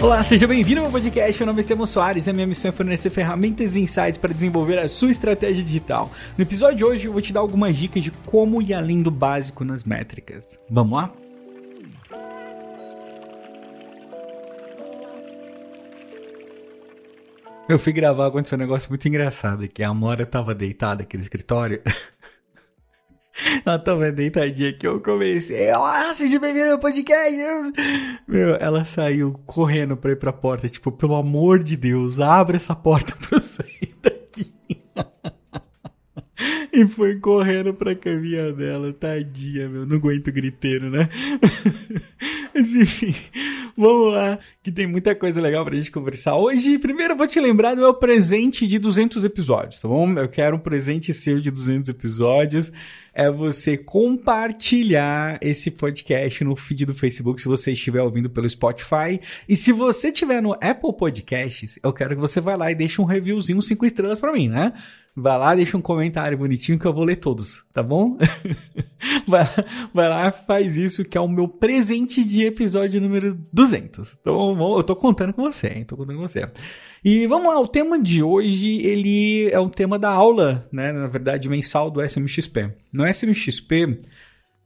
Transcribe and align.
Olá, 0.00 0.22
seja 0.22 0.46
bem-vindo 0.46 0.78
ao 0.78 0.84
meu 0.84 0.92
podcast. 0.92 1.40
Meu 1.40 1.46
nome 1.48 1.58
é 1.58 1.62
Estevão 1.62 1.84
Soares 1.84 2.28
e 2.28 2.30
a 2.30 2.32
minha 2.32 2.46
missão 2.46 2.68
é 2.68 2.72
fornecer 2.72 3.10
ferramentas 3.10 3.74
e 3.74 3.80
insights 3.80 4.16
para 4.16 4.32
desenvolver 4.32 4.78
a 4.78 4.88
sua 4.88 5.10
estratégia 5.10 5.64
digital. 5.64 6.08
No 6.36 6.44
episódio 6.44 6.76
de 6.76 6.84
hoje 6.84 7.08
eu 7.08 7.12
vou 7.12 7.20
te 7.20 7.32
dar 7.32 7.40
algumas 7.40 7.76
dicas 7.76 8.04
de 8.04 8.12
como 8.12 8.62
ir 8.62 8.74
além 8.74 9.02
do 9.02 9.10
básico 9.10 9.64
nas 9.64 9.82
métricas. 9.82 10.56
Vamos 10.70 10.96
lá? 10.96 11.12
Eu 17.68 17.78
fui 17.78 17.92
gravar, 17.92 18.28
aconteceu 18.28 18.56
um 18.56 18.60
negócio 18.60 18.88
muito 18.88 19.06
engraçado 19.08 19.64
aqui. 19.64 19.82
A 19.82 19.88
Amora 19.88 20.24
tava 20.24 20.54
deitada 20.54 21.02
aqui 21.02 21.16
no 21.16 21.22
escritório. 21.22 21.82
Ela 23.64 23.78
tava 23.78 24.10
deitadinha 24.10 24.70
aqui, 24.70 24.86
eu 24.86 25.00
comecei. 25.00 25.70
Ah, 25.70 26.12
seja 26.12 26.38
bem-vindo 26.40 26.72
ao 26.72 26.78
podcast. 26.78 27.36
Meu, 28.26 28.56
ela 28.56 28.84
saiu 28.84 29.40
correndo 29.46 29.96
pra 29.96 30.12
ir 30.12 30.16
pra 30.16 30.32
porta. 30.32 30.68
Tipo, 30.68 30.90
pelo 30.90 31.14
amor 31.14 31.62
de 31.62 31.76
Deus, 31.76 32.20
abre 32.20 32.56
essa 32.56 32.74
porta 32.74 33.14
pra 33.16 33.38
eu 33.38 33.40
sair 33.40 33.94
daqui. 34.02 34.52
e 36.72 36.86
foi 36.86 37.16
correndo 37.20 37.72
pra 37.72 37.94
caminha 37.94 38.52
dela. 38.52 38.92
Tadinha, 38.92 39.68
meu. 39.68 39.86
Não 39.86 39.96
aguento 39.96 40.32
griteiro, 40.32 40.90
né? 40.90 41.08
Mas 42.54 42.74
enfim, 42.74 43.14
vamos 43.76 44.14
lá, 44.14 44.38
que 44.62 44.72
tem 44.72 44.86
muita 44.86 45.14
coisa 45.14 45.40
legal 45.40 45.64
pra 45.64 45.76
gente 45.76 45.92
conversar. 45.92 46.36
Hoje, 46.36 46.76
primeiro 46.78 47.12
eu 47.12 47.16
vou 47.16 47.26
te 47.26 47.38
lembrar 47.38 47.74
do 47.74 47.82
meu 47.82 47.94
presente 47.94 48.66
de 48.66 48.80
200 48.80 49.24
episódios, 49.24 49.80
tá 49.80 49.86
bom? 49.86 50.12
Eu 50.14 50.28
quero 50.28 50.56
um 50.56 50.58
presente 50.58 51.14
seu 51.14 51.40
de 51.40 51.50
200 51.52 51.88
episódios 51.90 52.72
é 53.18 53.28
você 53.28 53.76
compartilhar 53.76 55.40
esse 55.42 55.72
podcast 55.72 56.44
no 56.44 56.54
feed 56.54 56.86
do 56.86 56.94
Facebook 56.94 57.42
se 57.42 57.48
você 57.48 57.72
estiver 57.72 58.00
ouvindo 58.00 58.30
pelo 58.30 58.48
Spotify. 58.48 59.20
E 59.48 59.56
se 59.56 59.72
você 59.72 60.08
estiver 60.08 60.40
no 60.40 60.52
Apple 60.52 60.96
Podcasts, 60.96 61.80
eu 61.82 61.92
quero 61.92 62.14
que 62.14 62.20
você 62.20 62.40
vá 62.40 62.54
lá 62.54 62.70
e 62.70 62.76
deixe 62.76 63.00
um 63.00 63.04
reviewzinho 63.04 63.60
5 63.60 63.84
estrelas 63.84 64.20
para 64.20 64.32
mim, 64.32 64.48
né? 64.48 64.72
Vai 65.20 65.36
lá, 65.36 65.52
deixa 65.52 65.76
um 65.76 65.80
comentário 65.80 66.38
bonitinho 66.38 66.78
que 66.78 66.86
eu 66.86 66.92
vou 66.92 67.02
ler 67.02 67.16
todos, 67.16 67.64
tá 67.72 67.82
bom? 67.82 68.16
vai, 69.26 69.42
lá, 69.42 69.64
vai 69.92 70.08
lá, 70.08 70.30
faz 70.30 70.76
isso 70.76 71.04
que 71.04 71.18
é 71.18 71.20
o 71.20 71.26
meu 71.26 71.48
presente 71.48 72.22
de 72.24 72.44
episódio 72.44 73.00
número 73.00 73.36
200. 73.52 74.16
Então, 74.20 74.76
eu 74.76 74.82
tô 74.84 74.94
contando 74.94 75.32
com 75.32 75.42
você, 75.42 75.68
hein? 75.68 75.84
Tô 75.84 75.96
contando 75.96 76.14
com 76.18 76.28
você. 76.28 76.46
E 77.04 77.26
vamos 77.26 77.52
lá, 77.52 77.58
o 77.58 77.66
tema 77.66 78.00
de 78.00 78.22
hoje, 78.22 78.80
ele 78.86 79.50
é 79.50 79.58
um 79.58 79.68
tema 79.68 79.98
da 79.98 80.10
aula, 80.10 80.68
né? 80.70 80.92
Na 80.92 81.08
verdade, 81.08 81.48
mensal 81.48 81.90
do 81.90 82.00
SMXP. 82.00 82.72
No 82.92 83.04
SMXP, 83.04 84.00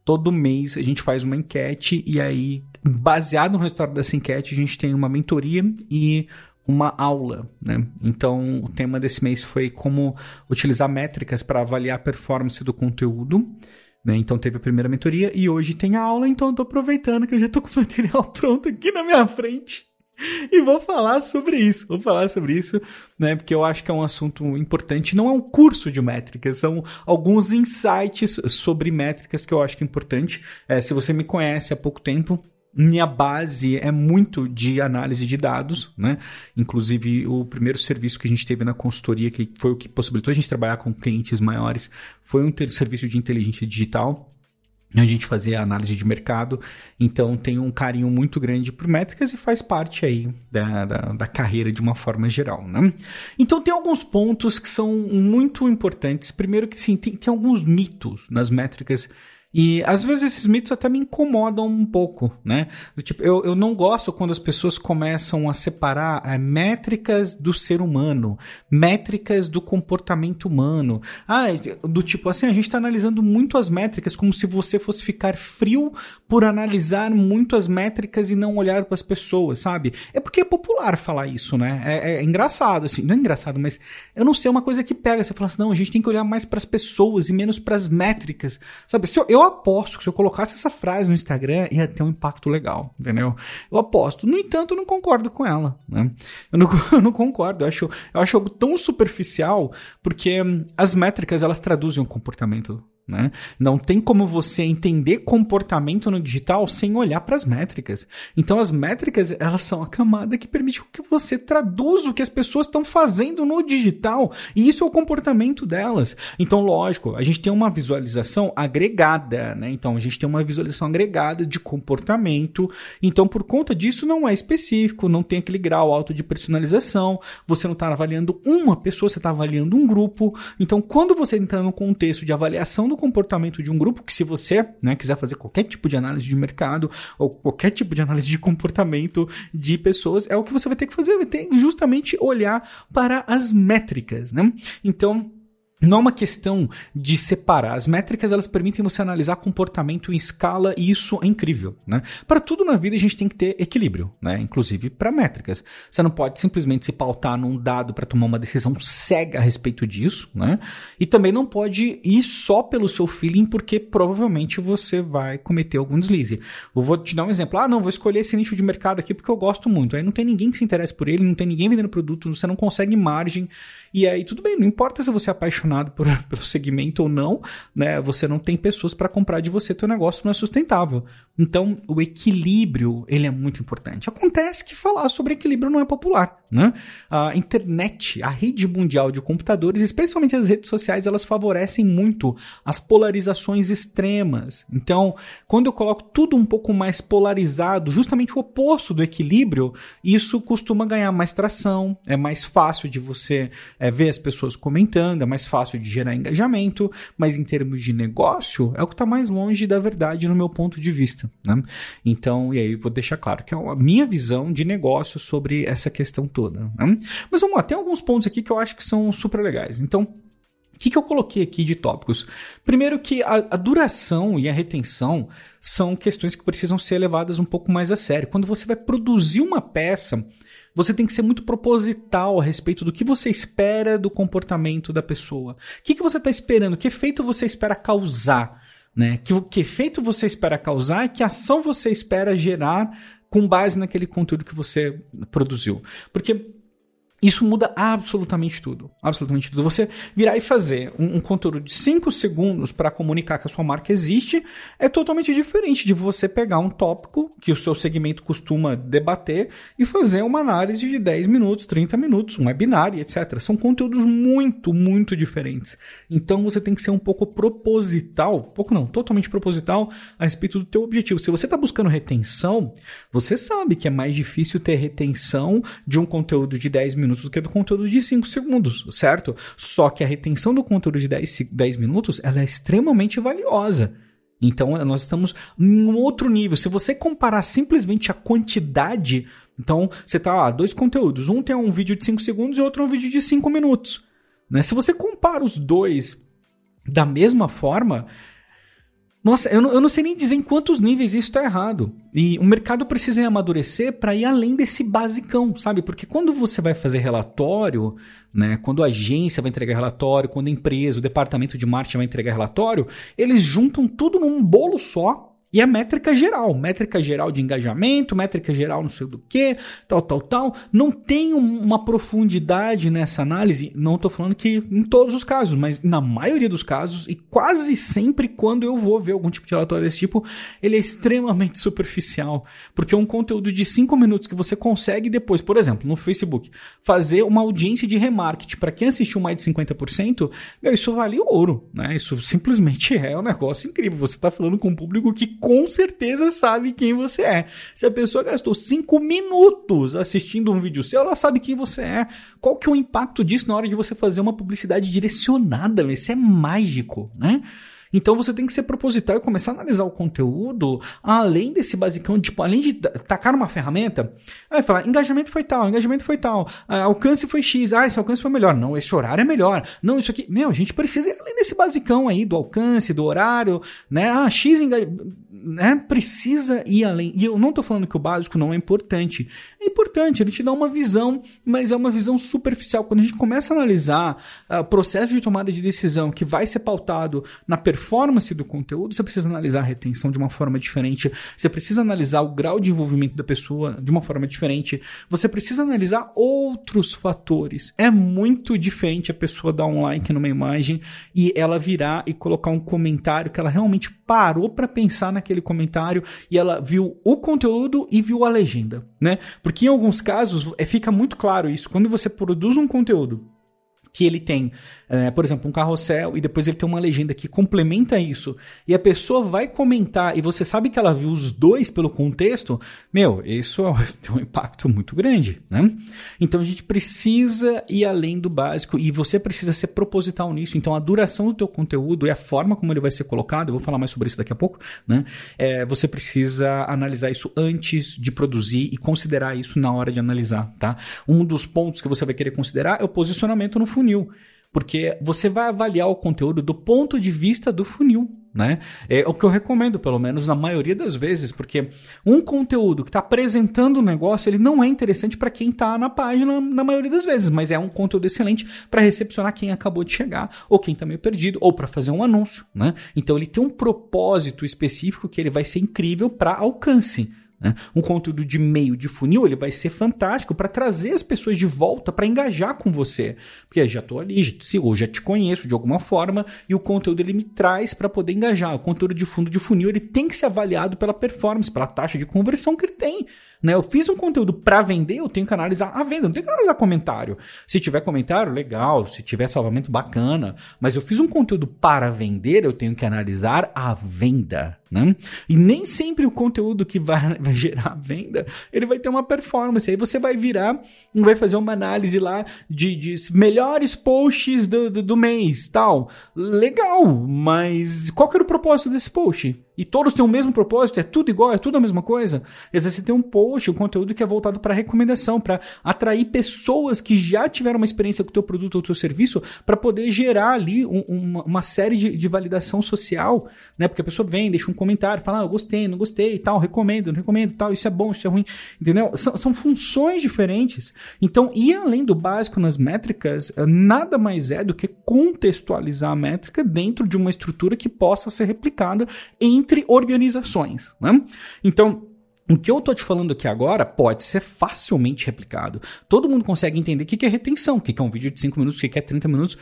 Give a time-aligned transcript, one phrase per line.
[0.05, 4.57] todo mês a gente faz uma enquete e aí, baseado no resultado dessa enquete, a
[4.57, 6.27] gente tem uma mentoria e
[6.67, 7.85] uma aula, né?
[8.01, 10.15] Então, o tema desse mês foi como
[10.49, 13.45] utilizar métricas para avaliar a performance do conteúdo.
[14.03, 14.17] Né?
[14.17, 17.39] Então teve a primeira mentoria e hoje tem a aula, então tô aproveitando que eu
[17.39, 19.85] já tô com o material pronto aqui na minha frente.
[20.51, 22.79] E vou falar sobre isso, vou falar sobre isso,
[23.17, 23.35] né?
[23.35, 25.15] Porque eu acho que é um assunto importante.
[25.15, 29.83] Não é um curso de métricas, são alguns insights sobre métricas que eu acho que
[29.83, 30.43] é importante.
[30.67, 32.41] É, se você me conhece há pouco tempo,
[32.75, 36.17] minha base é muito de análise de dados, né?
[36.57, 40.31] Inclusive, o primeiro serviço que a gente teve na consultoria, que foi o que possibilitou
[40.31, 41.89] a gente trabalhar com clientes maiores,
[42.23, 44.29] foi um serviço de inteligência digital.
[44.95, 46.59] A gente fazia análise de mercado,
[46.99, 51.27] então tem um carinho muito grande por métricas e faz parte aí da, da, da
[51.27, 52.93] carreira de uma forma geral, né?
[53.37, 56.29] Então tem alguns pontos que são muito importantes.
[56.29, 59.09] Primeiro que sim, tem, tem alguns mitos nas métricas
[59.53, 62.67] e às vezes esses mitos até me incomodam um pouco, né?
[62.95, 67.53] Do tipo, eu, eu não gosto quando as pessoas começam a separar é, métricas do
[67.53, 68.37] ser humano,
[68.69, 71.01] métricas do comportamento humano.
[71.27, 71.45] Ah,
[71.83, 75.37] do tipo assim, a gente está analisando muito as métricas como se você fosse ficar
[75.37, 75.93] frio
[76.27, 79.93] por analisar muito as métricas e não olhar para as pessoas, sabe?
[80.13, 81.81] É porque é popular falar isso, né?
[81.85, 83.79] É, é, engraçado, assim, não é engraçado, mas
[84.15, 85.23] eu não sei, é uma coisa que pega.
[85.23, 87.59] Você fala assim, não, a gente tem que olhar mais para as pessoas e menos
[87.59, 89.05] para as métricas, sabe?
[89.05, 92.09] Se eu, eu aposto que se eu colocasse essa frase no Instagram, ia ter um
[92.09, 93.35] impacto legal, entendeu?
[93.71, 94.25] Eu aposto.
[94.27, 96.11] No entanto, eu não concordo com ela, né?
[96.51, 97.63] Eu não, eu não concordo.
[97.63, 99.71] Eu acho, eu acho algo tão superficial,
[100.01, 103.31] porque hum, as métricas, elas traduzem o comportamento né?
[103.59, 108.07] Não tem como você entender comportamento no digital sem olhar para as métricas.
[108.35, 112.29] Então, as métricas elas são a camada que permite que você traduza o que as
[112.29, 114.31] pessoas estão fazendo no digital.
[114.55, 116.15] E isso é o comportamento delas.
[116.39, 119.53] Então, lógico, a gente tem uma visualização agregada.
[119.55, 119.71] Né?
[119.71, 122.71] Então, a gente tem uma visualização agregada de comportamento.
[123.01, 127.19] Então, por conta disso, não é específico, não tem aquele grau alto de personalização.
[127.45, 130.33] Você não está avaliando uma pessoa, você está avaliando um grupo.
[130.57, 134.23] Então, quando você entra no contexto de avaliação do comportamento de um grupo, que se
[134.23, 138.27] você né, quiser fazer qualquer tipo de análise de mercado ou qualquer tipo de análise
[138.27, 142.15] de comportamento de pessoas, é o que você vai ter que fazer, vai ter justamente
[142.21, 144.53] olhar para as métricas, né?
[144.83, 145.31] Então,
[145.87, 147.75] não é uma questão de separar.
[147.75, 152.01] As métricas elas permitem você analisar comportamento em escala e isso é incrível, né?
[152.25, 154.39] Para tudo na vida a gente tem que ter equilíbrio, né?
[154.39, 155.63] Inclusive para métricas.
[155.91, 159.85] Você não pode simplesmente se pautar num dado para tomar uma decisão cega a respeito
[159.85, 160.59] disso, né?
[160.99, 165.99] E também não pode ir só pelo seu feeling porque provavelmente você vai cometer algum
[165.99, 166.39] deslize.
[166.75, 167.59] Eu vou te dar um exemplo.
[167.59, 169.95] Ah, não, vou escolher esse nicho de mercado aqui porque eu gosto muito.
[169.95, 172.47] Aí não tem ninguém que se interesse por ele, não tem ninguém vendendo produto, você
[172.47, 173.49] não consegue margem.
[173.93, 177.09] E aí tudo bem, não importa se você é apaixonado apaixonado por, pelo segmento ou
[177.09, 177.41] não,
[177.75, 177.99] né?
[178.01, 181.03] Você não tem pessoas para comprar de você, teu negócio não é sustentável.
[181.37, 184.07] Então, o equilíbrio, ele é muito importante.
[184.07, 186.73] Acontece que falar sobre equilíbrio não é popular, né?
[187.09, 192.79] A internet, a rede mundial de computadores, especialmente as redes sociais, elas favorecem muito as
[192.79, 194.63] polarizações extremas.
[194.71, 195.15] Então,
[195.47, 199.73] quando eu coloco tudo um pouco mais polarizado, justamente o oposto do equilíbrio,
[200.03, 203.49] isso costuma ganhar mais tração, é mais fácil de você
[203.79, 207.93] é, ver as pessoas comentando, é mais fácil de gerar engajamento, mas em termos de
[207.93, 211.29] negócio, é o que está mais longe da verdade no meu ponto de vista.
[211.43, 211.61] Né?
[212.05, 215.89] Então, e aí vou deixar claro que é a minha visão de negócio sobre essa
[215.89, 216.71] questão toda.
[216.77, 216.97] Né?
[217.31, 219.79] Mas vamos lá, tem alguns pontos aqui que eu acho que são super legais.
[219.79, 220.07] Então,
[220.73, 222.25] o que, que eu coloquei aqui de tópicos?
[222.65, 225.29] Primeiro que a, a, duração e a retenção
[225.61, 228.27] são questões que precisam ser levadas um pouco mais a sério.
[228.27, 230.25] Quando você vai produzir uma peça,
[230.75, 235.03] você tem que ser muito proposital a respeito do que você espera do comportamento da
[235.03, 235.53] pessoa.
[235.53, 236.77] O que, que você está esperando?
[236.77, 238.61] Que efeito você espera causar?
[238.95, 239.17] Né?
[239.17, 242.97] Que, que efeito você espera causar e que ação você espera gerar
[243.29, 245.81] com base naquele conteúdo que você produziu.
[246.11, 246.53] Porque
[247.27, 248.91] isso muda absolutamente tudo.
[249.01, 249.63] Absolutamente tudo.
[249.63, 253.63] Você virar e fazer um, um conteúdo de 5 segundos para comunicar que a sua
[253.63, 254.43] marca existe
[254.77, 259.49] é totalmente diferente de você pegar um tópico que o seu segmento costuma debater
[259.79, 263.39] e fazer uma análise de 10 minutos, 30 minutos, um webinar, etc.
[263.39, 265.77] São conteúdos muito, muito diferentes.
[266.09, 270.65] Então você tem que ser um pouco proposital, pouco não, totalmente proposital a respeito do
[270.65, 271.19] teu objetivo.
[271.19, 272.73] Se você está buscando retenção,
[273.11, 277.29] você sabe que é mais difícil ter retenção de um conteúdo de 10 minutos do
[277.29, 279.35] que do conteúdo de 5 segundos, certo?
[279.55, 283.95] Só que a retenção do conteúdo de 10, 10 minutos ela é extremamente valiosa.
[284.41, 286.57] Então nós estamos em outro nível.
[286.57, 289.27] Se você comparar simplesmente a quantidade,
[289.59, 291.29] então você tá lá, dois conteúdos.
[291.29, 294.03] Um tem um vídeo de 5 segundos e outro um vídeo de 5 minutos.
[294.49, 294.61] Né?
[294.61, 296.17] Se você compara os dois
[296.85, 298.07] da mesma forma,
[299.23, 301.95] nossa, eu não, eu não sei nem dizer em quantos níveis isso está errado.
[302.13, 305.81] E o mercado precisa amadurecer para ir além desse basicão, sabe?
[305.81, 307.95] Porque quando você vai fazer relatório,
[308.33, 308.57] né?
[308.57, 312.33] Quando a agência vai entregar relatório, quando a empresa, o departamento de marketing vai entregar
[312.33, 312.85] relatório,
[313.17, 318.51] eles juntam tudo num bolo só e a métrica geral, métrica geral de engajamento, métrica
[318.51, 319.55] geral não sei do que,
[319.87, 320.55] tal, tal, tal.
[320.71, 323.71] Não tem uma profundidade nessa análise.
[323.75, 327.75] Não estou falando que em todos os casos, mas na maioria dos casos, e quase
[327.75, 330.25] sempre quando eu vou ver algum tipo de relatório desse tipo,
[330.61, 332.45] ele é extremamente superficial.
[332.73, 336.49] Porque é um conteúdo de 5 minutos que você consegue depois, por exemplo, no Facebook,
[336.81, 338.57] fazer uma audiência de remarketing.
[338.57, 341.69] Para quem assistiu mais de 50%, meu, isso vale ouro.
[341.71, 341.95] Né?
[341.95, 343.99] Isso simplesmente é um negócio incrível.
[343.99, 347.47] Você está falando com um público que com certeza sabe quem você é.
[347.75, 352.07] Se a pessoa gastou cinco minutos assistindo um vídeo seu, ela sabe quem você é.
[352.39, 355.83] Qual que é o impacto disso na hora de você fazer uma publicidade direcionada?
[355.91, 357.41] Isso é mágico, né?
[357.93, 362.19] Então você tem que ser proposital e começar a analisar o conteúdo além desse basicão,
[362.19, 364.11] tipo, além de tacar uma ferramenta,
[364.49, 368.21] aí falar, engajamento foi tal, engajamento foi tal, ah, alcance foi X, ah, esse alcance
[368.21, 371.15] foi melhor, não, esse horário é melhor, não, isso aqui, meu, a gente precisa ir
[371.19, 375.13] além desse basicão aí, do alcance, do horário, né, ah, X engajamento,
[375.43, 377.13] né, precisa ir além.
[377.15, 379.27] E eu não estou falando que o básico não é importante.
[379.59, 382.85] É importante, ele te dá uma visão, mas é uma visão superficial.
[382.85, 386.47] Quando a gente começa a analisar o uh, processo de tomada de decisão que vai
[386.47, 387.82] ser pautado na performance
[388.35, 392.33] do conteúdo, você precisa analisar a retenção de uma forma diferente, você precisa analisar o
[392.33, 397.73] grau de envolvimento da pessoa de uma forma diferente, você precisa analisar outros fatores.
[397.77, 400.81] É muito diferente a pessoa dar um like numa imagem
[401.13, 406.03] e ela virar e colocar um comentário que ela realmente parou para pensar naquele comentário
[406.29, 409.17] e ela viu o conteúdo e viu a legenda, né?
[409.41, 411.69] Porque em alguns casos é, fica muito claro isso.
[411.69, 413.33] Quando você produz um conteúdo
[413.93, 414.51] que ele tem,
[414.93, 418.37] é, por exemplo, um carrossel e depois ele tem uma legenda que complementa isso,
[418.67, 422.61] e a pessoa vai comentar e você sabe que ela viu os dois pelo contexto,
[422.93, 423.63] meu, isso
[423.99, 425.75] tem um impacto muito grande, né?
[426.21, 430.59] Então a gente precisa ir além do básico e você precisa ser proposital nisso.
[430.59, 433.53] Então a duração do teu conteúdo e a forma como ele vai ser colocado, eu
[433.53, 435.05] vou falar mais sobre isso daqui a pouco, né?
[435.39, 440.53] É, você precisa analisar isso antes de produzir e considerar isso na hora de analisar,
[440.59, 440.77] tá?
[441.07, 444.11] Um dos pontos que você vai querer considerar é o posicionamento no funil.
[444.53, 448.09] Porque você vai avaliar o conteúdo do ponto de vista do funil.
[448.33, 448.59] Né?
[448.89, 451.69] É o que eu recomendo, pelo menos na maioria das vezes, porque
[452.03, 455.77] um conteúdo que está apresentando o um negócio, ele não é interessante para quem está
[455.77, 459.83] na página na maioria das vezes, mas é um conteúdo excelente para recepcionar quem acabou
[459.83, 462.43] de chegar, ou quem está meio perdido, ou para fazer um anúncio.
[462.55, 462.73] Né?
[462.95, 467.11] Então ele tem um propósito específico que ele vai ser incrível para alcance.
[467.43, 467.53] Né?
[467.75, 471.45] Um conteúdo de meio de funil ele vai ser fantástico para trazer as pessoas de
[471.45, 473.17] volta para engajar com você.
[473.49, 474.21] Porque já estou ali,
[474.61, 478.13] ou já te conheço de alguma forma e o conteúdo ele me traz para poder
[478.13, 478.55] engajar.
[478.55, 481.97] O conteúdo de fundo de funil ele tem que ser avaliado pela performance, pela taxa
[481.97, 483.05] de conversão que ele tem.
[483.43, 483.53] Né?
[483.53, 486.31] Eu fiz um conteúdo para vender, eu tenho que analisar a venda, não tenho que
[486.31, 487.17] analisar comentário.
[487.45, 488.87] Se tiver comentário, legal.
[488.87, 490.35] Se tiver salvamento, bacana.
[490.61, 494.57] Mas eu fiz um conteúdo para vender, eu tenho que analisar a venda.
[494.71, 494.95] Né?
[495.29, 499.69] E nem sempre o conteúdo que vai, vai gerar venda, ele vai ter uma performance.
[499.69, 500.59] Aí você vai virar
[500.95, 505.89] e vai fazer uma análise lá de, de melhores posts do, do, do mês, tal.
[506.15, 509.37] Legal, mas qual que era o propósito desse post?
[509.57, 512.23] E todos têm o mesmo propósito, é tudo igual, é tudo a mesma coisa.
[512.47, 516.05] Às vezes você tem um post, um conteúdo que é voltado para recomendação, para atrair
[516.05, 519.91] pessoas que já tiveram uma experiência com o teu produto ou teu serviço, para poder
[519.91, 523.67] gerar ali um, uma, uma, série de, de, validação social, né?
[523.67, 526.87] Porque a pessoa vem, deixa um comentário, fala, ah, eu gostei, não gostei, tal, recomendo,
[526.87, 528.25] não recomendo, tal, isso é bom, isso é ruim,
[528.59, 528.91] entendeu?
[528.95, 530.73] São, são funções diferentes.
[531.01, 535.95] Então, ir além do básico nas métricas, eh, nada mais é do que contextualizar a
[535.95, 538.87] métrica dentro de uma estrutura que possa ser replicada
[539.19, 540.73] em entre organizações.
[540.79, 541.01] Né?
[541.43, 541.87] Então,
[542.29, 545.61] o que eu tô te falando aqui agora pode ser facilmente replicado.
[545.89, 548.39] Todo mundo consegue entender o que é retenção, o que é um vídeo de 5
[548.39, 549.37] minutos, o que é 30 minutos.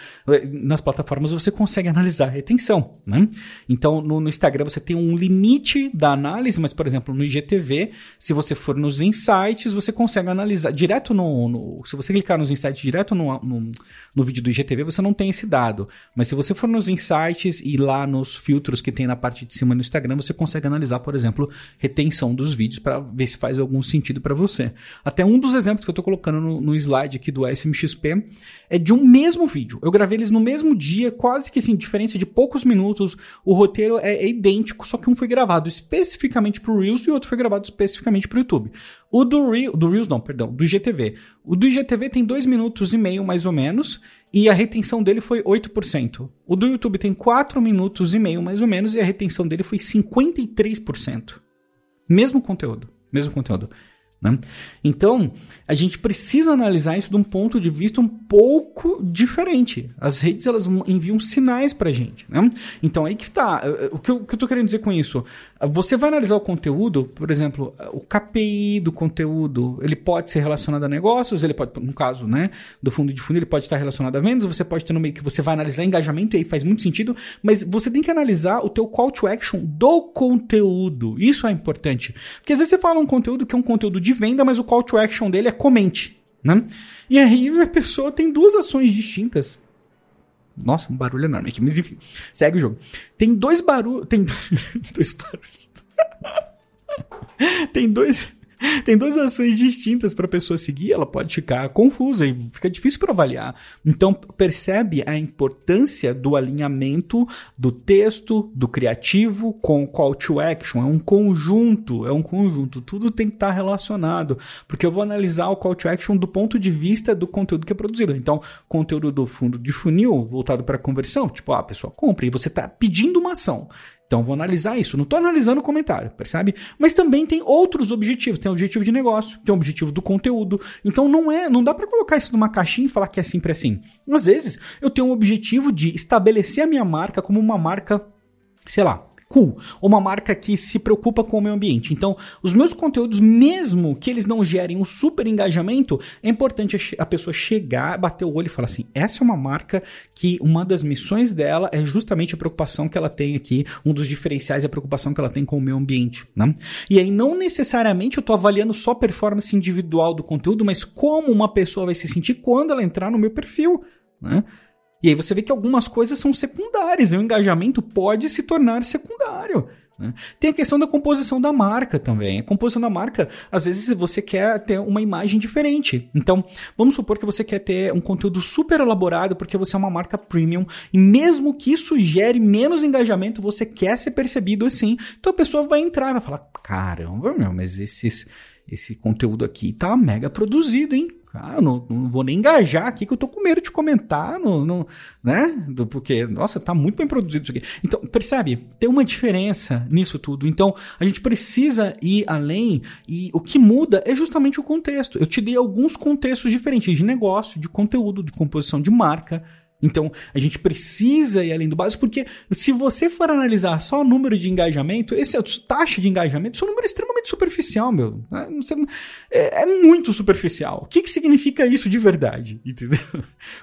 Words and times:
Nas 0.51 0.81
plataformas 0.81 1.31
você 1.31 1.51
consegue 1.51 1.89
analisar 1.89 2.25
a 2.25 2.29
retenção. 2.29 2.95
Né? 3.05 3.27
Então, 3.69 4.01
no, 4.01 4.19
no, 4.19 4.27
Instagram 4.27 4.63
você 4.63 4.79
tem 4.79 4.95
um 4.95 5.15
limite 5.15 5.91
da 5.93 6.11
análise, 6.13 6.59
mas, 6.59 6.73
por 6.73 6.87
exemplo, 6.87 7.13
no 7.13 7.23
IGTV, 7.23 7.91
se 8.17 8.33
você 8.33 8.55
for 8.55 8.75
nos 8.75 8.99
insights, 8.99 9.73
você 9.73 9.91
consegue 9.91 10.29
analisar 10.29 10.71
direto 10.71 11.13
no. 11.13 11.49
no 11.49 11.81
se 11.85 11.95
você 11.95 12.11
clicar 12.11 12.39
nos 12.39 12.49
insights 12.49 12.81
direto 12.81 13.13
no, 13.13 13.39
no, 13.43 13.71
no 14.15 14.23
vídeo 14.23 14.41
do 14.41 14.49
IGTV, 14.49 14.85
você 14.85 15.03
não 15.03 15.13
tem 15.13 15.29
esse 15.29 15.45
dado. 15.45 15.87
Mas 16.15 16.29
se 16.29 16.33
você 16.33 16.55
for 16.55 16.67
nos 16.67 16.89
insights 16.89 17.61
e 17.63 17.77
lá 17.77 18.07
nos 18.07 18.35
filtros 18.35 18.81
que 18.81 18.91
tem 18.91 19.05
na 19.05 19.15
parte 19.15 19.45
de 19.45 19.53
cima 19.53 19.75
no 19.75 19.81
Instagram, 19.81 20.15
você 20.15 20.33
consegue 20.33 20.65
analisar, 20.65 20.99
por 20.99 21.13
exemplo, 21.13 21.47
retenção 21.77 22.33
dos 22.33 22.55
vídeos 22.55 22.70
vídeos 22.71 22.79
para 22.79 22.99
ver 22.99 23.27
se 23.27 23.37
faz 23.37 23.59
algum 23.59 23.83
sentido 23.83 24.21
para 24.21 24.33
você. 24.33 24.71
Até 25.03 25.25
um 25.25 25.37
dos 25.37 25.53
exemplos 25.53 25.83
que 25.83 25.89
eu 25.89 25.93
estou 25.93 26.03
colocando 26.03 26.39
no, 26.39 26.61
no, 26.61 26.75
slide 26.75 27.17
aqui 27.17 27.31
do 27.31 27.47
SMXP 27.47 28.25
é 28.69 28.77
de 28.77 28.93
um 28.93 29.03
mesmo 29.05 29.45
vídeo. 29.45 29.79
Eu 29.81 29.91
gravei 29.91 30.17
eles 30.17 30.31
no 30.31 30.39
mesmo 30.39 30.75
dia, 30.75 31.11
quase 31.11 31.51
que 31.51 31.59
assim, 31.59 31.75
diferença 31.75 32.17
de 32.17 32.25
poucos 32.25 32.63
minutos. 32.63 33.17
O 33.43 33.53
roteiro 33.53 33.99
é, 33.99 34.15
é 34.15 34.27
idêntico, 34.27 34.87
só 34.87 34.97
que 34.97 35.09
um 35.09 35.15
foi 35.15 35.27
gravado 35.27 35.67
especificamente 35.67 36.61
para 36.61 36.71
o 36.71 36.79
Reels 36.79 37.05
e 37.05 37.11
o 37.11 37.13
outro 37.13 37.27
foi 37.27 37.37
gravado 37.37 37.65
especificamente 37.65 38.27
para 38.27 38.37
o 38.37 38.39
YouTube. 38.39 38.71
O 39.11 39.25
do, 39.25 39.49
Reels, 39.49 39.77
do 39.77 39.89
Reels, 39.89 40.07
não, 40.07 40.21
perdão, 40.21 40.47
do 40.47 40.63
IGTV. 40.63 41.15
O 41.43 41.55
do 41.55 41.67
IGTV 41.67 42.09
tem 42.09 42.23
dois 42.23 42.45
minutos 42.45 42.93
e 42.93 42.97
meio, 42.97 43.25
mais 43.25 43.45
ou 43.45 43.51
menos, 43.51 43.99
e 44.31 44.47
a 44.47 44.53
retenção 44.53 45.03
dele 45.03 45.19
foi 45.19 45.43
8%. 45.43 46.29
O 46.47 46.55
do 46.55 46.67
YouTube 46.67 46.97
tem 46.97 47.13
4 47.13 47.61
minutos 47.61 48.13
e 48.13 48.19
meio, 48.19 48.41
mais 48.41 48.61
ou 48.61 48.67
menos, 48.67 48.95
e 48.95 49.01
a 49.01 49.03
retenção 49.03 49.45
dele 49.45 49.63
foi 49.63 49.77
53%. 49.77 51.41
Mesmo 52.11 52.41
conteúdo. 52.41 52.89
Mesmo 53.09 53.33
conteúdo. 53.33 53.69
Né? 54.21 54.37
Então, 54.83 55.31
a 55.67 55.73
gente 55.73 55.97
precisa 55.97 56.51
analisar 56.51 56.97
isso 56.97 57.09
de 57.09 57.15
um 57.15 57.23
ponto 57.23 57.59
de 57.59 57.69
vista 57.69 57.99
um 57.99 58.07
pouco 58.07 59.01
diferente. 59.03 59.89
As 59.99 60.21
redes 60.21 60.45
elas 60.45 60.67
enviam 60.85 61.19
sinais 61.19 61.73
para 61.73 61.89
a 61.89 61.93
gente. 61.93 62.25
Né? 62.29 62.47
Então, 62.83 63.05
aí 63.05 63.15
que 63.15 63.23
está. 63.23 63.63
O 63.91 63.97
que 63.97 64.11
eu, 64.11 64.17
o 64.17 64.25
que 64.25 64.35
eu 64.35 64.39
tô 64.39 64.47
querendo 64.47 64.65
dizer 64.65 64.79
com 64.79 64.91
isso? 64.91 65.25
Você 65.69 65.97
vai 65.97 66.09
analisar 66.09 66.35
o 66.35 66.39
conteúdo, 66.39 67.05
por 67.05 67.31
exemplo, 67.31 67.73
o 67.91 67.99
KPI 67.99 68.79
do 68.79 68.91
conteúdo, 68.91 69.79
ele 69.81 69.95
pode 69.95 70.29
ser 70.29 70.39
relacionado 70.41 70.83
a 70.83 70.89
negócios, 70.89 71.43
ele 71.43 71.53
pode, 71.53 71.71
no 71.79 71.93
caso 71.93 72.27
né, 72.27 72.51
do 72.81 72.91
fundo 72.91 73.13
de 73.13 73.21
fundo, 73.21 73.37
ele 73.37 73.45
pode 73.45 73.65
estar 73.65 73.77
relacionado 73.77 74.15
a 74.15 74.19
vendas, 74.19 74.45
você 74.45 74.63
pode 74.63 74.85
ter 74.85 74.93
no 74.93 74.99
meio 74.99 75.13
que 75.13 75.23
você 75.23 75.41
vai 75.41 75.53
analisar 75.53 75.83
engajamento, 75.83 76.35
e 76.35 76.39
aí 76.39 76.43
faz 76.43 76.63
muito 76.63 76.81
sentido, 76.81 77.15
mas 77.41 77.63
você 77.63 77.89
tem 77.89 78.01
que 78.01 78.11
analisar 78.11 78.59
o 78.59 78.69
teu 78.69 78.87
call 78.87 79.11
to 79.11 79.27
action 79.27 79.59
do 79.63 80.01
conteúdo. 80.01 81.15
Isso 81.19 81.47
é 81.47 81.51
importante. 81.51 82.13
Porque 82.39 82.53
às 82.53 82.59
vezes 82.59 82.69
você 82.69 82.77
fala 82.77 82.99
um 82.99 83.05
conteúdo 83.05 83.45
que 83.45 83.55
é 83.55 83.57
um 83.57 83.63
conteúdo 83.63 84.01
de 84.01 84.10
de 84.13 84.19
venda, 84.19 84.43
mas 84.43 84.59
o 84.59 84.63
call 84.63 84.83
to 84.83 84.97
action 84.97 85.29
dele 85.29 85.47
é 85.47 85.51
comente. 85.51 86.19
Né? 86.43 86.63
E 87.09 87.19
aí 87.19 87.49
a 87.61 87.67
pessoa 87.67 88.11
tem 88.11 88.31
duas 88.31 88.55
ações 88.55 88.91
distintas. 88.91 89.59
Nossa, 90.57 90.91
um 90.91 90.95
barulho 90.95 91.25
enorme 91.25 91.49
aqui, 91.49 91.61
mas 91.61 91.77
enfim, 91.77 91.97
segue 92.33 92.57
o 92.57 92.59
jogo. 92.59 92.77
Tem 93.17 93.33
dois 93.33 93.61
barulhos. 93.61 94.07
Tem 94.09 94.25
dois 94.93 95.13
barulhos. 95.13 95.71
tem 97.73 97.89
dois 97.89 98.31
tem 98.85 98.97
duas 98.97 99.17
ações 99.17 99.57
distintas 99.57 100.13
para 100.13 100.25
a 100.25 100.29
pessoa 100.29 100.57
seguir, 100.57 100.93
ela 100.93 101.05
pode 101.05 101.33
ficar 101.33 101.67
confusa 101.69 102.25
e 102.25 102.33
fica 102.49 102.69
difícil 102.69 102.99
para 102.99 103.11
avaliar. 103.11 103.55
Então, 103.85 104.13
percebe 104.13 105.03
a 105.05 105.17
importância 105.17 106.13
do 106.13 106.35
alinhamento 106.35 107.27
do 107.57 107.71
texto, 107.71 108.51
do 108.53 108.67
criativo 108.67 109.53
com 109.53 109.83
o 109.83 109.87
call 109.87 110.15
to 110.15 110.39
action. 110.39 110.81
É 110.81 110.85
um 110.85 110.99
conjunto, 110.99 112.05
é 112.05 112.11
um 112.11 112.21
conjunto. 112.21 112.81
Tudo 112.81 113.09
tem 113.09 113.27
que 113.27 113.35
estar 113.35 113.47
tá 113.47 113.53
relacionado, 113.53 114.37
porque 114.67 114.85
eu 114.85 114.91
vou 114.91 115.03
analisar 115.03 115.49
o 115.49 115.55
call 115.55 115.75
to 115.75 115.89
action 115.89 116.15
do 116.15 116.27
ponto 116.27 116.59
de 116.59 116.69
vista 116.69 117.15
do 117.15 117.27
conteúdo 117.27 117.65
que 117.65 117.73
é 117.73 117.75
produzido. 117.75 118.15
Então, 118.15 118.41
conteúdo 118.67 119.11
do 119.11 119.25
fundo 119.25 119.57
de 119.57 119.71
funil 119.71 120.25
voltado 120.25 120.63
para 120.63 120.77
conversão, 120.77 121.27
tipo, 121.27 121.51
ah, 121.51 121.59
a 121.59 121.63
pessoa 121.63 121.91
compra 121.91 122.25
e 122.25 122.29
você 122.29 122.47
está 122.47 122.67
pedindo 122.67 123.19
uma 123.19 123.31
ação. 123.31 123.67
Então 124.11 124.21
vou 124.21 124.33
analisar 124.33 124.77
isso. 124.77 124.97
Não 124.97 125.03
estou 125.03 125.17
analisando 125.17 125.61
o 125.61 125.63
comentário, 125.63 126.11
percebe? 126.11 126.53
Mas 126.77 126.93
também 126.93 127.25
tem 127.25 127.41
outros 127.41 127.91
objetivos. 127.91 128.39
Tem 128.39 128.49
o 128.49 128.51
objetivo 128.51 128.83
de 128.83 128.91
negócio, 128.91 129.39
tem 129.39 129.53
o 129.53 129.55
objetivo 129.55 129.89
do 129.89 130.01
conteúdo. 130.01 130.59
Então 130.83 131.07
não 131.07 131.31
é, 131.31 131.47
não 131.47 131.63
dá 131.63 131.73
para 131.73 131.87
colocar 131.87 132.17
isso 132.17 132.33
numa 132.33 132.49
caixinha 132.49 132.87
e 132.87 132.89
falar 132.89 133.07
que 133.07 133.21
é 133.21 133.23
sempre 133.23 133.53
assim. 133.53 133.79
Às 134.11 134.25
vezes 134.25 134.59
eu 134.81 134.89
tenho 134.89 135.07
um 135.07 135.11
objetivo 135.11 135.71
de 135.71 135.95
estabelecer 135.95 136.65
a 136.65 136.67
minha 136.67 136.83
marca 136.83 137.21
como 137.21 137.39
uma 137.39 137.57
marca, 137.57 138.05
sei 138.65 138.83
lá, 138.83 139.01
cool, 139.31 139.57
uma 139.81 140.01
marca 140.01 140.35
que 140.35 140.57
se 140.57 140.77
preocupa 140.77 141.23
com 141.23 141.37
o 141.37 141.41
meio 141.41 141.55
ambiente. 141.55 141.93
Então, 141.93 142.17
os 142.43 142.53
meus 142.53 142.73
conteúdos, 142.73 143.17
mesmo 143.17 143.95
que 143.95 144.09
eles 144.09 144.25
não 144.25 144.43
gerem 144.43 144.75
um 144.75 144.83
super 144.83 145.25
engajamento, 145.25 145.97
é 146.21 146.27
importante 146.27 146.77
a 146.97 147.05
pessoa 147.05 147.33
chegar, 147.33 147.97
bater 147.97 148.25
o 148.25 148.33
olho 148.33 148.47
e 148.47 148.49
falar 148.49 148.65
assim: 148.65 148.85
essa 148.93 149.23
é 149.23 149.23
uma 149.23 149.37
marca 149.37 149.81
que 150.13 150.37
uma 150.41 150.65
das 150.65 150.83
missões 150.83 151.31
dela 151.31 151.69
é 151.71 151.83
justamente 151.85 152.35
a 152.35 152.37
preocupação 152.37 152.89
que 152.89 152.97
ela 152.97 153.09
tem 153.09 153.37
aqui, 153.37 153.65
um 153.85 153.93
dos 153.93 154.07
diferenciais 154.07 154.65
é 154.65 154.67
a 154.67 154.69
preocupação 154.69 155.13
que 155.13 155.21
ela 155.21 155.29
tem 155.29 155.45
com 155.45 155.57
o 155.57 155.61
meio 155.61 155.77
ambiente. 155.77 156.27
Né? 156.35 156.53
E 156.89 156.99
aí, 156.99 157.09
não 157.09 157.37
necessariamente 157.37 158.17
eu 158.17 158.21
estou 158.21 158.35
avaliando 158.35 158.73
só 158.73 158.91
a 158.91 158.95
performance 158.95 159.55
individual 159.55 160.13
do 160.13 160.23
conteúdo, 160.23 160.65
mas 160.65 160.83
como 160.83 161.31
uma 161.31 161.47
pessoa 161.53 161.85
vai 161.85 161.95
se 161.95 162.07
sentir 162.07 162.35
quando 162.35 162.71
ela 162.71 162.83
entrar 162.83 163.09
no 163.09 163.17
meu 163.17 163.31
perfil. 163.31 163.81
Né? 164.21 164.43
E 165.01 165.09
aí 165.09 165.15
você 165.15 165.33
vê 165.33 165.41
que 165.41 165.51
algumas 165.51 165.87
coisas 165.87 166.19
são 166.19 166.33
secundárias, 166.33 167.11
e 167.11 167.17
o 167.17 167.21
engajamento 167.21 167.81
pode 167.81 168.29
se 168.29 168.43
tornar 168.43 168.83
secundário. 168.83 169.67
Né? 170.01 170.13
Tem 170.39 170.49
a 170.49 170.53
questão 170.53 170.79
da 170.79 170.87
composição 170.87 171.39
da 171.39 171.53
marca 171.53 171.99
também. 171.99 172.39
A 172.39 172.43
composição 172.43 172.81
da 172.81 172.89
marca, 172.89 173.29
às 173.51 173.65
vezes 173.65 173.95
você 173.95 174.21
quer 174.21 174.59
ter 174.65 174.79
uma 174.79 175.01
imagem 175.01 175.39
diferente. 175.39 176.09
Então, 176.15 176.43
vamos 176.75 176.95
supor 176.95 177.19
que 177.19 177.25
você 177.25 177.43
quer 177.43 177.59
ter 177.59 177.93
um 177.93 178.01
conteúdo 178.01 178.41
super 178.41 178.79
elaborado 178.79 179.35
porque 179.35 179.57
você 179.57 179.75
é 179.75 179.79
uma 179.79 179.91
marca 179.91 180.17
premium 180.17 180.65
e 180.91 180.97
mesmo 180.97 181.53
que 181.53 181.71
isso 181.71 181.99
gere 181.99 182.39
menos 182.39 182.83
engajamento, 182.83 183.41
você 183.41 183.65
quer 183.65 183.97
ser 183.97 184.11
percebido 184.11 184.65
assim. 184.65 184.97
Então 185.19 185.31
a 185.31 185.35
pessoa 185.35 185.67
vai 185.67 185.79
entrar 185.79 186.09
e 186.09 186.13
vai 186.13 186.21
falar: 186.21 186.49
caramba, 186.63 187.33
meu, 187.33 187.53
mas 187.53 187.79
esses, 187.79 188.27
esse 188.67 188.95
conteúdo 188.95 189.45
aqui 189.45 189.71
tá 189.71 189.95
mega 189.95 190.29
produzido, 190.29 190.95
hein? 190.95 191.07
Ah, 191.33 191.61
não, 191.61 191.85
não, 191.89 192.09
vou 192.09 192.23
nem 192.23 192.37
engajar 192.37 192.87
aqui, 192.87 193.05
que 193.05 193.13
eu 193.13 193.17
tô 193.17 193.27
com 193.27 193.41
medo 193.41 193.61
de 193.61 193.71
comentar, 193.71 194.37
no, 194.37 194.65
no, 194.65 194.87
né? 195.23 195.55
Porque, 195.89 196.25
nossa, 196.27 196.59
tá 196.59 196.73
muito 196.73 196.97
bem 196.97 197.07
produzido 197.07 197.43
isso 197.43 197.51
aqui. 197.51 197.63
Então, 197.83 198.01
percebe? 198.01 198.67
Tem 198.77 198.89
uma 198.89 199.05
diferença 199.05 199.87
nisso 199.89 200.19
tudo. 200.19 200.45
Então, 200.45 200.75
a 200.99 201.05
gente 201.05 201.21
precisa 201.21 201.95
ir 202.01 202.25
além 202.27 202.81
e 203.07 203.29
o 203.33 203.39
que 203.39 203.57
muda 203.57 204.03
é 204.05 204.13
justamente 204.13 204.59
o 204.59 204.63
contexto. 204.63 205.17
Eu 205.17 205.25
te 205.25 205.39
dei 205.39 205.55
alguns 205.55 205.95
contextos 205.95 206.51
diferentes 206.51 206.97
de 206.97 207.03
negócio, 207.03 207.61
de 207.61 207.69
conteúdo, 207.69 208.21
de 208.21 208.31
composição 208.33 208.81
de 208.81 208.91
marca, 208.91 209.43
então, 209.81 210.11
a 210.33 210.39
gente 210.39 210.59
precisa 210.59 211.43
ir 211.43 211.51
além 211.51 211.67
do 211.67 211.75
básico, 211.75 212.01
porque 212.01 212.25
se 212.51 212.71
você 212.71 213.09
for 213.09 213.29
analisar 213.29 213.79
só 213.79 214.01
o 214.01 214.03
número 214.03 214.37
de 214.37 214.49
engajamento, 214.49 215.15
esse 215.15 215.35
é 215.35 215.41
taxa 215.67 215.99
de 215.99 216.07
engajamento, 216.07 216.55
isso 216.55 216.63
é 216.63 216.67
um 216.67 216.71
número 216.71 216.85
extremamente 216.85 217.29
superficial, 217.29 217.91
meu. 217.91 218.23
É, 219.31 219.63
é 219.63 219.65
muito 219.65 220.13
superficial. 220.13 220.83
O 220.83 220.87
que, 220.87 221.01
que 221.01 221.09
significa 221.09 221.65
isso 221.65 221.89
de 221.89 221.97
verdade? 221.97 222.61
Entendeu? 222.65 222.99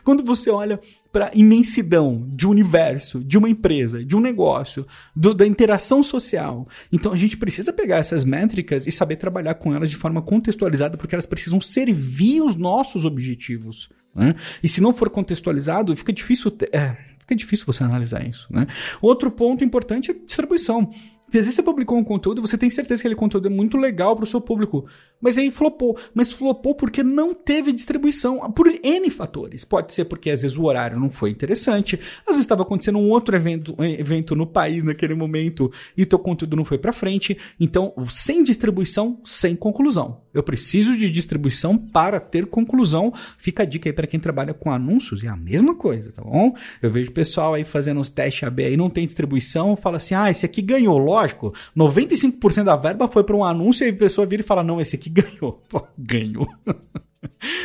Quando 0.03 0.25
você 0.25 0.51
olha 0.51 0.81
para 1.13 1.31
imensidão 1.35 2.29
de 2.35 2.47
um 2.47 2.51
universo, 2.51 3.25
de 3.25 3.39
uma 3.39 3.49
empresa, 3.49 4.05
de 4.05 4.17
um 4.17 4.21
negócio, 4.21 4.87
do, 5.15 5.33
da 5.35 5.47
interação 5.47 6.03
social. 6.03 6.69
Então 6.93 7.13
a 7.13 7.17
gente 7.17 7.37
precisa 7.37 7.73
pegar 7.73 7.97
essas 7.97 8.25
métricas 8.25 8.87
e 8.87 8.93
saber 8.93 9.17
trabalhar 9.17 9.55
com 9.55 9.75
elas 9.75 9.91
de 9.91 9.97
forma 9.97 10.21
contextualizada, 10.21 10.97
porque 10.97 11.15
elas 11.15 11.27
precisam 11.27 11.61
servir 11.61 12.43
os 12.43 12.57
nossos 12.57 13.05
objetivos. 13.05 13.89
Né? 14.15 14.35
E 14.63 14.69
se 14.69 14.81
não 14.81 14.93
for 14.93 15.09
contextualizado, 15.09 15.95
fica 15.97 16.13
difícil. 16.13 16.53
É, 16.73 16.97
fica 17.19 17.35
difícil 17.35 17.67
você 17.67 17.85
analisar 17.85 18.27
isso. 18.27 18.47
Né? 18.51 18.67
Outro 19.01 19.31
ponto 19.31 19.65
importante 19.65 20.11
é 20.11 20.15
distribuição. 20.15 20.91
Às 21.29 21.33
vezes 21.33 21.55
você 21.55 21.63
publicou 21.63 21.99
um 21.99 22.05
conteúdo 22.05 22.41
e 22.41 22.47
você 22.47 22.57
tem 22.57 22.71
certeza 22.71 23.03
que 23.03 23.07
aquele 23.07 23.19
conteúdo 23.19 23.49
é 23.49 23.51
muito 23.51 23.77
legal 23.77 24.17
para 24.17 24.25
o 24.25 24.27
seu 24.27 24.41
público. 24.41 24.87
Mas 25.21 25.37
aí 25.37 25.51
flopou. 25.51 25.99
Mas 26.15 26.33
flopou 26.33 26.75
porque 26.75 27.03
não 27.03 27.35
teve 27.35 27.73
distribuição 27.73 28.51
por 28.53 28.67
N 28.69 29.11
fatores. 29.11 29.65
Pode 29.65 29.93
ser 29.93 30.05
porque 30.05 30.31
às 30.31 30.43
vezes 30.43 30.57
o 30.57 30.65
horário 30.65 30.99
não 30.99 31.11
foi 31.11 31.31
interessante, 31.31 31.99
às 32.21 32.29
vezes 32.29 32.41
estava 32.41 32.63
acontecendo 32.63 32.99
um 32.99 33.11
outro 33.11 33.35
evento, 33.37 33.75
evento 33.79 34.35
no 34.35 34.47
país 34.47 34.85
naquele 34.85 35.15
momento 35.15 35.71
e 35.97 36.07
teu 36.07 36.19
conteúdo 36.19 36.57
não 36.57 36.65
foi 36.65 36.79
para 36.79 36.93
frente. 36.93 37.37
Então, 37.59 37.93
sem 38.09 38.43
distribuição, 38.43 39.21
sem 39.25 39.55
conclusão. 39.55 40.23
Eu 40.33 40.43
preciso 40.43 40.97
de 40.97 41.11
distribuição 41.11 41.77
para 41.77 42.21
ter 42.21 42.47
conclusão. 42.47 43.13
Fica 43.37 43.65
a 43.65 43.67
dica 43.67 43.89
aí 43.89 43.93
para 43.93 44.07
quem 44.07 44.21
trabalha 44.21 44.55
com 44.55 44.71
anúncios, 44.71 45.25
é 45.25 45.29
a 45.29 45.37
mesma 45.37 45.75
coisa, 45.75 46.13
tá 46.13 46.23
bom? 46.23 46.55
Eu 46.81 46.91
vejo 46.91 47.11
pessoal 47.11 47.55
aí 47.55 47.65
fazendo 47.65 48.01
uns 48.01 48.09
testes 48.09 48.45
AB 48.45 48.65
aí, 48.65 48.77
não 48.77 48.89
tem 48.89 49.05
distribuição, 49.05 49.77
fala 49.77 49.97
assim: 49.97 50.15
"Ah, 50.15 50.31
esse 50.31 50.47
aqui 50.47 50.63
ganhou". 50.63 50.99
Lógico, 51.19 51.53
95% 51.77 52.65
da 52.65 52.77
verba 52.77 53.09
foi 53.09 53.25
para 53.25 53.37
um 53.37 53.45
anúncio 53.45 53.87
e 53.87 53.91
a 53.91 53.95
pessoa 53.95 54.27
vira 54.27 54.43
e 54.43 54.47
fala: 54.47 54.63
"Não, 54.63 54.81
esse 54.81 54.97
aqui 54.97 55.11
ganhou. 55.11 55.63
Pô, 55.69 55.87
ganhou. 55.97 56.49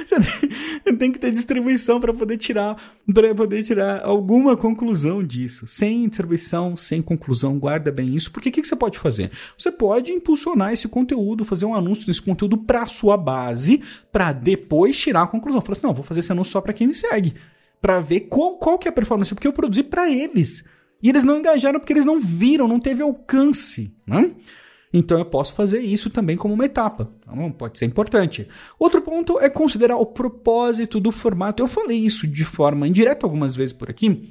Você 0.04 0.16
tem, 0.84 0.98
tem, 0.98 1.12
que 1.12 1.20
ter 1.20 1.32
distribuição 1.32 2.00
para 2.00 2.14
poder 2.14 2.38
tirar 2.38 2.76
para 3.12 3.34
poder 3.36 3.64
tirar 3.64 4.04
alguma 4.04 4.58
conclusão 4.58 5.24
disso. 5.24 5.68
Sem 5.68 6.08
distribuição, 6.08 6.76
sem 6.76 7.02
conclusão, 7.02 7.60
guarda 7.60 7.92
bem 7.92 8.16
isso. 8.16 8.32
Porque 8.32 8.50
o 8.50 8.52
que, 8.52 8.62
que, 8.62 8.68
você 8.68 8.76
pode 8.76 8.98
fazer? 8.98 9.32
Você 9.58 9.72
pode 9.72 10.12
impulsionar 10.12 10.74
esse 10.74 10.88
conteúdo, 10.88 11.46
fazer 11.46 11.66
um 11.66 11.76
anúncio 11.76 12.06
desse 12.06 12.22
conteúdo 12.22 12.58
para 12.58 12.88
sua 12.88 13.16
base, 13.16 13.82
para 14.12 14.32
depois 14.32 15.00
tirar 15.00 15.24
a 15.24 15.28
conclusão. 15.28 15.62
Falar 15.62 15.74
assim, 15.74 15.88
não, 15.88 15.94
vou 15.94 16.04
fazer 16.04 16.20
esse 16.20 16.32
anúncio 16.32 16.52
só 16.52 16.62
para 16.62 16.74
quem 16.74 16.88
me 16.88 16.96
segue, 16.96 17.36
para 17.82 18.00
ver 18.00 18.22
qual, 18.22 18.58
qual 18.58 18.80
que 18.80 18.88
é 18.88 18.90
a 18.90 18.94
performance, 18.94 19.34
porque 19.34 19.48
eu 19.48 19.54
produzi 19.54 19.84
para 19.84 20.10
eles. 20.10 20.64
E 21.04 21.10
eles 21.10 21.26
não 21.26 21.38
engajaram 21.38 21.80
porque 21.80 21.92
eles 21.92 22.06
não 22.06 22.22
viram, 22.22 22.66
não 22.66 22.80
teve 22.80 23.04
alcance, 23.04 23.94
né? 24.08 24.32
Então 24.94 25.20
eu 25.20 25.26
posso 25.26 25.54
fazer 25.54 25.80
isso 25.80 26.10
também 26.10 26.38
como 26.38 26.54
uma 26.54 26.66
etapa. 26.66 27.12
Então, 27.22 27.52
pode 27.52 27.78
ser 27.78 27.86
importante. 27.86 28.48
Outro 28.80 29.02
ponto 29.02 29.40
é 29.40 29.50
considerar 29.50 29.98
o 29.98 30.06
propósito 30.06 31.00
do 31.00 31.12
formato. 31.12 31.62
Eu 31.62 31.68
falei 31.68 31.98
isso 31.98 32.28
de 32.28 32.46
forma 32.46 32.88
indireta 32.88 33.26
algumas 33.26 33.56
vezes 33.56 33.74
por 33.74 33.90
aqui, 33.90 34.30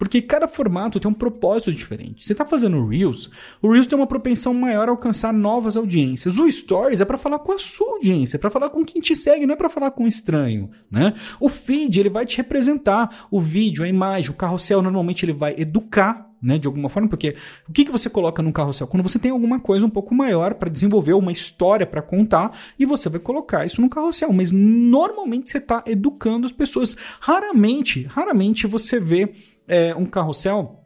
porque 0.00 0.22
cada 0.22 0.48
formato 0.48 0.98
tem 0.98 1.10
um 1.10 1.14
propósito 1.14 1.70
diferente. 1.70 2.24
Você 2.24 2.32
está 2.32 2.46
fazendo 2.46 2.86
Reels, 2.86 3.28
o 3.60 3.70
Reels 3.70 3.86
tem 3.86 3.98
uma 3.98 4.06
propensão 4.06 4.54
maior 4.54 4.88
a 4.88 4.92
alcançar 4.92 5.30
novas 5.30 5.76
audiências. 5.76 6.38
O 6.38 6.50
Stories 6.50 7.02
é 7.02 7.04
para 7.04 7.18
falar 7.18 7.38
com 7.40 7.52
a 7.52 7.58
sua 7.58 7.96
audiência, 7.96 8.38
é 8.38 8.40
para 8.40 8.48
falar 8.48 8.70
com 8.70 8.82
quem 8.82 9.02
te 9.02 9.14
segue, 9.14 9.44
não 9.44 9.52
é 9.52 9.56
para 9.56 9.68
falar 9.68 9.90
com 9.90 10.04
um 10.04 10.08
estranho, 10.08 10.70
né? 10.90 11.12
O 11.38 11.50
feed, 11.50 12.00
ele 12.00 12.08
vai 12.08 12.24
te 12.24 12.38
representar. 12.38 13.26
O 13.30 13.38
vídeo, 13.38 13.84
a 13.84 13.88
imagem, 13.88 14.30
o 14.30 14.34
carrossel, 14.34 14.80
normalmente 14.80 15.26
ele 15.26 15.34
vai 15.34 15.54
educar 15.58 16.30
né, 16.42 16.58
de 16.58 16.66
alguma 16.66 16.88
forma, 16.88 17.08
porque 17.08 17.36
o 17.68 17.72
que, 17.72 17.84
que 17.84 17.92
você 17.92 18.08
coloca 18.08 18.42
num 18.42 18.52
carrossel? 18.52 18.86
Quando 18.86 19.02
você 19.02 19.18
tem 19.18 19.30
alguma 19.30 19.60
coisa 19.60 19.84
um 19.84 19.90
pouco 19.90 20.14
maior 20.14 20.54
para 20.54 20.70
desenvolver, 20.70 21.12
uma 21.12 21.32
história 21.32 21.86
para 21.86 22.00
contar, 22.00 22.58
e 22.78 22.86
você 22.86 23.08
vai 23.08 23.20
colocar 23.20 23.66
isso 23.66 23.80
no 23.80 23.90
carrossel. 23.90 24.32
Mas 24.32 24.50
normalmente 24.50 25.50
você 25.50 25.58
está 25.58 25.84
educando 25.86 26.46
as 26.46 26.52
pessoas. 26.52 26.96
Raramente, 27.20 28.04
raramente 28.04 28.66
você 28.66 28.98
vê 28.98 29.32
é, 29.70 29.94
um 29.94 30.04
carrossel 30.04 30.76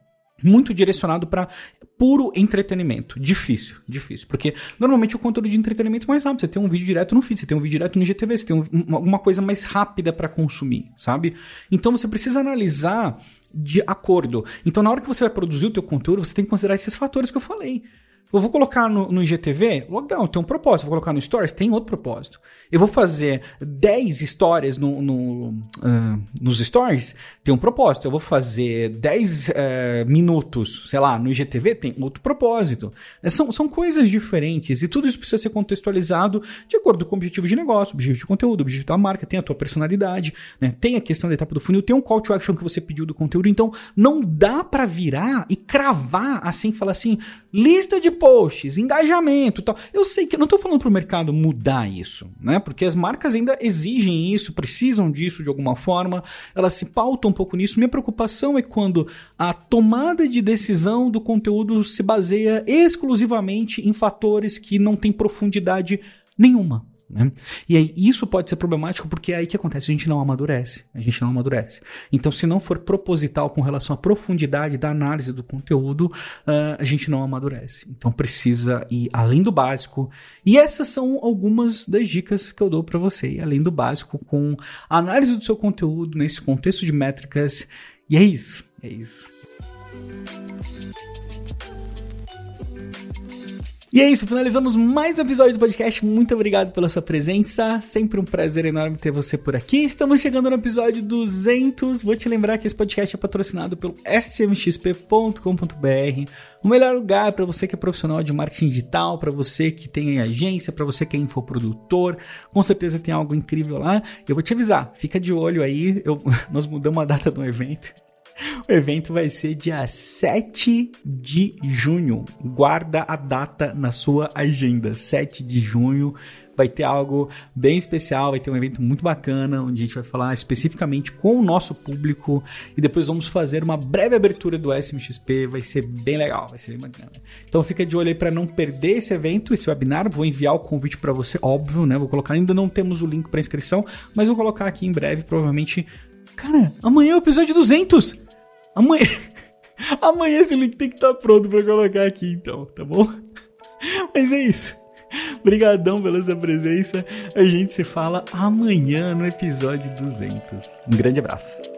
muito 0.42 0.74
direcionado 0.74 1.26
para 1.26 1.48
puro 1.98 2.32
entretenimento. 2.34 3.18
Difícil, 3.18 3.76
difícil. 3.88 4.26
Porque 4.28 4.54
normalmente 4.78 5.16
o 5.16 5.18
conteúdo 5.18 5.48
de 5.48 5.56
entretenimento 5.56 6.06
é 6.06 6.08
mais 6.08 6.24
rápido. 6.24 6.40
Você 6.40 6.48
tem 6.48 6.60
um 6.60 6.68
vídeo 6.68 6.84
direto 6.84 7.14
no 7.14 7.22
feed, 7.22 7.40
você 7.40 7.46
tem 7.46 7.56
um 7.56 7.60
vídeo 7.60 7.72
direto 7.72 7.96
no 7.96 8.02
IGTV, 8.02 8.38
você 8.38 8.46
tem 8.46 8.56
um, 8.56 8.64
uma 8.96 9.18
coisa 9.18 9.40
mais 9.40 9.64
rápida 9.64 10.12
para 10.12 10.28
consumir, 10.28 10.90
sabe? 10.96 11.34
Então 11.70 11.92
você 11.92 12.06
precisa 12.06 12.40
analisar 12.40 13.18
de 13.52 13.82
acordo. 13.86 14.44
Então, 14.66 14.82
na 14.82 14.90
hora 14.90 15.00
que 15.00 15.06
você 15.06 15.24
vai 15.24 15.32
produzir 15.32 15.66
o 15.66 15.70
teu 15.70 15.82
conteúdo, 15.82 16.24
você 16.24 16.34
tem 16.34 16.44
que 16.44 16.50
considerar 16.50 16.74
esses 16.74 16.94
fatores 16.94 17.30
que 17.30 17.36
eu 17.36 17.40
falei. 17.40 17.84
Eu 18.34 18.40
vou 18.40 18.50
colocar 18.50 18.88
no, 18.88 19.12
no 19.12 19.22
IGTV, 19.22 19.86
legal, 19.88 20.26
tem 20.26 20.42
um 20.42 20.44
propósito. 20.44 20.86
Vou 20.86 20.96
colocar 20.96 21.12
no 21.12 21.20
Stories, 21.20 21.52
tem 21.52 21.70
outro 21.70 21.86
propósito. 21.86 22.40
Eu 22.70 22.80
vou 22.80 22.88
fazer 22.88 23.42
10 23.60 24.22
histórias 24.22 24.76
no, 24.76 25.00
no 25.00 25.48
uh, 25.50 26.20
nos 26.42 26.58
Stories, 26.58 27.14
tem 27.44 27.54
um 27.54 27.56
propósito. 27.56 28.08
Eu 28.08 28.10
vou 28.10 28.18
fazer 28.18 28.88
10 28.88 29.48
uh, 29.48 29.52
eh, 29.54 30.04
minutos, 30.08 30.90
sei 30.90 30.98
lá, 30.98 31.16
no 31.16 31.30
IGTV, 31.30 31.76
tem 31.76 31.94
outro 32.00 32.20
propósito. 32.20 32.92
É, 33.22 33.30
são, 33.30 33.52
são 33.52 33.68
coisas 33.68 34.10
diferentes 34.10 34.82
e 34.82 34.88
tudo 34.88 35.06
isso 35.06 35.16
precisa 35.16 35.40
ser 35.40 35.50
contextualizado 35.50 36.42
de 36.66 36.76
acordo 36.76 37.06
com 37.06 37.14
o 37.14 37.18
objetivo 37.18 37.46
de 37.46 37.54
negócio, 37.54 37.94
objetivo 37.94 38.18
de 38.18 38.26
conteúdo, 38.26 38.62
objetivo 38.62 38.88
da 38.88 38.98
marca, 38.98 39.24
tem 39.24 39.38
a 39.38 39.42
tua 39.42 39.54
personalidade, 39.54 40.34
né? 40.60 40.74
tem 40.80 40.96
a 40.96 41.00
questão 41.00 41.30
da 41.30 41.34
etapa 41.34 41.54
do 41.54 41.60
funil, 41.60 41.82
tem 41.82 41.94
um 41.94 42.00
call 42.00 42.20
to 42.20 42.32
action 42.32 42.56
que 42.56 42.64
você 42.64 42.80
pediu 42.80 43.06
do 43.06 43.14
conteúdo. 43.14 43.48
Então, 43.48 43.70
não 43.96 44.20
dá 44.20 44.64
para 44.64 44.86
virar 44.86 45.46
e 45.48 45.54
cravar 45.54 46.40
assim, 46.42 46.72
falar 46.72 46.90
assim, 46.90 47.16
lista 47.52 48.00
de 48.00 48.10
posts, 48.24 48.78
engajamento 48.78 49.60
tal. 49.60 49.76
Eu 49.92 50.02
sei 50.02 50.26
que 50.26 50.34
eu 50.34 50.38
não 50.38 50.44
estou 50.44 50.58
falando 50.58 50.80
para 50.80 50.88
o 50.88 50.92
mercado 50.92 51.30
mudar 51.30 51.86
isso, 51.86 52.26
né? 52.40 52.58
Porque 52.58 52.86
as 52.86 52.94
marcas 52.94 53.34
ainda 53.34 53.58
exigem 53.60 54.32
isso, 54.32 54.54
precisam 54.54 55.10
disso 55.10 55.42
de 55.42 55.50
alguma 55.50 55.76
forma, 55.76 56.24
elas 56.54 56.72
se 56.72 56.86
pautam 56.86 57.30
um 57.30 57.34
pouco 57.34 57.54
nisso. 57.54 57.78
Minha 57.78 57.88
preocupação 57.90 58.56
é 58.56 58.62
quando 58.62 59.06
a 59.38 59.52
tomada 59.52 60.26
de 60.26 60.40
decisão 60.40 61.10
do 61.10 61.20
conteúdo 61.20 61.84
se 61.84 62.02
baseia 62.02 62.64
exclusivamente 62.66 63.86
em 63.86 63.92
fatores 63.92 64.56
que 64.56 64.78
não 64.78 64.96
têm 64.96 65.12
profundidade 65.12 66.00
nenhuma. 66.38 66.93
Né? 67.14 67.30
E 67.68 67.76
aí 67.76 67.94
isso 67.96 68.26
pode 68.26 68.50
ser 68.50 68.56
problemático 68.56 69.06
porque 69.06 69.32
é 69.32 69.36
aí 69.36 69.46
que 69.46 69.54
acontece, 69.54 69.88
a 69.88 69.94
gente 69.94 70.08
não 70.08 70.20
amadurece, 70.20 70.84
a 70.92 71.00
gente 71.00 71.22
não 71.22 71.28
amadurece. 71.28 71.80
Então, 72.12 72.32
se 72.32 72.44
não 72.44 72.58
for 72.58 72.80
proposital 72.80 73.48
com 73.50 73.60
relação 73.60 73.94
à 73.94 73.96
profundidade 73.96 74.76
da 74.76 74.90
análise 74.90 75.32
do 75.32 75.44
conteúdo, 75.44 76.06
uh, 76.06 76.76
a 76.76 76.82
gente 76.82 77.08
não 77.08 77.22
amadurece. 77.22 77.86
Então, 77.88 78.10
precisa 78.10 78.84
ir 78.90 79.08
além 79.12 79.44
do 79.44 79.52
básico. 79.52 80.10
E 80.44 80.58
essas 80.58 80.88
são 80.88 81.20
algumas 81.22 81.86
das 81.86 82.08
dicas 82.08 82.50
que 82.50 82.60
eu 82.60 82.68
dou 82.68 82.82
para 82.82 82.98
você, 82.98 83.38
além 83.40 83.62
do 83.62 83.70
básico, 83.70 84.18
com 84.26 84.56
a 84.90 84.98
análise 84.98 85.36
do 85.36 85.44
seu 85.44 85.54
conteúdo 85.54 86.18
nesse 86.18 86.42
contexto 86.42 86.84
de 86.84 86.92
métricas. 86.92 87.68
E 88.10 88.16
é 88.16 88.22
isso, 88.24 88.64
é 88.82 88.88
isso. 88.88 89.28
E 93.94 94.00
é 94.00 94.10
isso, 94.10 94.26
finalizamos 94.26 94.74
mais 94.74 95.20
um 95.20 95.22
episódio 95.22 95.52
do 95.52 95.60
podcast. 95.60 96.04
Muito 96.04 96.34
obrigado 96.34 96.72
pela 96.72 96.88
sua 96.88 97.00
presença. 97.00 97.80
Sempre 97.80 98.18
um 98.18 98.24
prazer 98.24 98.64
enorme 98.64 98.96
ter 98.96 99.12
você 99.12 99.38
por 99.38 99.54
aqui. 99.54 99.84
Estamos 99.84 100.20
chegando 100.20 100.50
no 100.50 100.56
episódio 100.56 101.00
200. 101.00 102.02
Vou 102.02 102.16
te 102.16 102.28
lembrar 102.28 102.58
que 102.58 102.66
esse 102.66 102.74
podcast 102.74 103.14
é 103.14 103.18
patrocinado 103.20 103.76
pelo 103.76 103.94
smxp.com.br, 104.04 105.38
o 106.60 106.66
melhor 106.66 106.92
lugar 106.92 107.30
para 107.34 107.44
você 107.44 107.68
que 107.68 107.76
é 107.76 107.78
profissional 107.78 108.20
de 108.20 108.32
marketing 108.32 108.66
digital, 108.66 109.16
para 109.16 109.30
você 109.30 109.70
que 109.70 109.88
tem 109.88 110.18
agência, 110.18 110.72
para 110.72 110.84
você 110.84 111.06
que 111.06 111.16
é 111.16 111.20
infoprodutor. 111.20 112.16
Com 112.52 112.64
certeza 112.64 112.98
tem 112.98 113.14
algo 113.14 113.32
incrível 113.32 113.78
lá. 113.78 114.02
Eu 114.26 114.34
vou 114.34 114.42
te 114.42 114.52
avisar, 114.52 114.92
fica 114.96 115.20
de 115.20 115.32
olho 115.32 115.62
aí. 115.62 116.02
Eu, 116.04 116.20
nós 116.50 116.66
mudamos 116.66 117.00
a 117.00 117.04
data 117.06 117.30
do 117.30 117.44
evento. 117.44 117.94
O 118.68 118.72
evento 118.72 119.12
vai 119.12 119.28
ser 119.28 119.54
dia 119.54 119.86
7 119.86 120.92
de 121.04 121.56
junho. 121.62 122.24
Guarda 122.42 123.04
a 123.06 123.16
data 123.16 123.72
na 123.74 123.92
sua 123.92 124.30
agenda. 124.34 124.94
7 124.94 125.42
de 125.42 125.60
junho 125.60 126.14
vai 126.56 126.68
ter 126.68 126.84
algo 126.84 127.28
bem 127.54 127.76
especial, 127.76 128.30
vai 128.30 128.40
ter 128.40 128.50
um 128.50 128.56
evento 128.56 128.80
muito 128.80 129.02
bacana, 129.02 129.62
onde 129.62 129.82
a 129.82 129.86
gente 129.86 129.94
vai 129.94 130.04
falar 130.04 130.32
especificamente 130.32 131.12
com 131.12 131.36
o 131.38 131.42
nosso 131.42 131.74
público 131.74 132.42
e 132.76 132.80
depois 132.80 133.08
vamos 133.08 133.26
fazer 133.26 133.62
uma 133.62 133.76
breve 133.76 134.14
abertura 134.14 134.56
do 134.56 134.72
SMXP, 134.72 135.46
vai 135.48 135.62
ser 135.62 135.82
bem 135.82 136.16
legal, 136.16 136.48
vai 136.48 136.58
ser 136.58 136.72
bem 136.72 136.80
bacana. 136.80 137.10
Então 137.48 137.62
fica 137.62 137.84
de 137.84 137.96
olho 137.96 138.08
aí 138.08 138.14
para 138.14 138.30
não 138.30 138.46
perder 138.46 138.98
esse 138.98 139.12
evento, 139.12 139.52
esse 139.52 139.68
webinar, 139.68 140.10
vou 140.10 140.24
enviar 140.24 140.54
o 140.54 140.60
convite 140.60 140.96
para 140.96 141.12
você, 141.12 141.38
óbvio, 141.42 141.84
né? 141.86 141.98
Vou 141.98 142.08
colocar, 142.08 142.34
ainda 142.34 142.54
não 142.54 142.68
temos 142.68 143.02
o 143.02 143.06
link 143.06 143.28
para 143.28 143.40
inscrição, 143.40 143.84
mas 144.14 144.28
vou 144.28 144.36
colocar 144.36 144.66
aqui 144.66 144.86
em 144.86 144.92
breve, 144.92 145.24
provavelmente 145.24 145.86
Cara, 146.36 146.72
amanhã 146.82 147.12
é 147.12 147.14
o 147.14 147.18
episódio 147.18 147.54
200. 147.54 148.23
Amanhã. 148.74 149.06
Amanhã 150.00 150.40
esse 150.40 150.54
link 150.54 150.76
tem 150.76 150.88
que 150.88 150.96
estar 150.96 151.12
tá 151.12 151.14
pronto 151.14 151.48
para 151.48 151.62
colocar 151.62 152.06
aqui, 152.06 152.30
então, 152.32 152.64
tá 152.66 152.84
bom? 152.84 153.06
Mas 154.14 154.32
é 154.32 154.40
isso. 154.40 154.76
Obrigadão 155.40 156.02
pela 156.02 156.20
sua 156.22 156.36
presença. 156.36 157.04
A 157.34 157.44
gente 157.44 157.72
se 157.72 157.84
fala 157.84 158.24
amanhã 158.32 159.14
no 159.14 159.26
episódio 159.26 159.94
200. 159.96 160.64
Um 160.88 160.96
grande 160.96 161.20
abraço. 161.20 161.73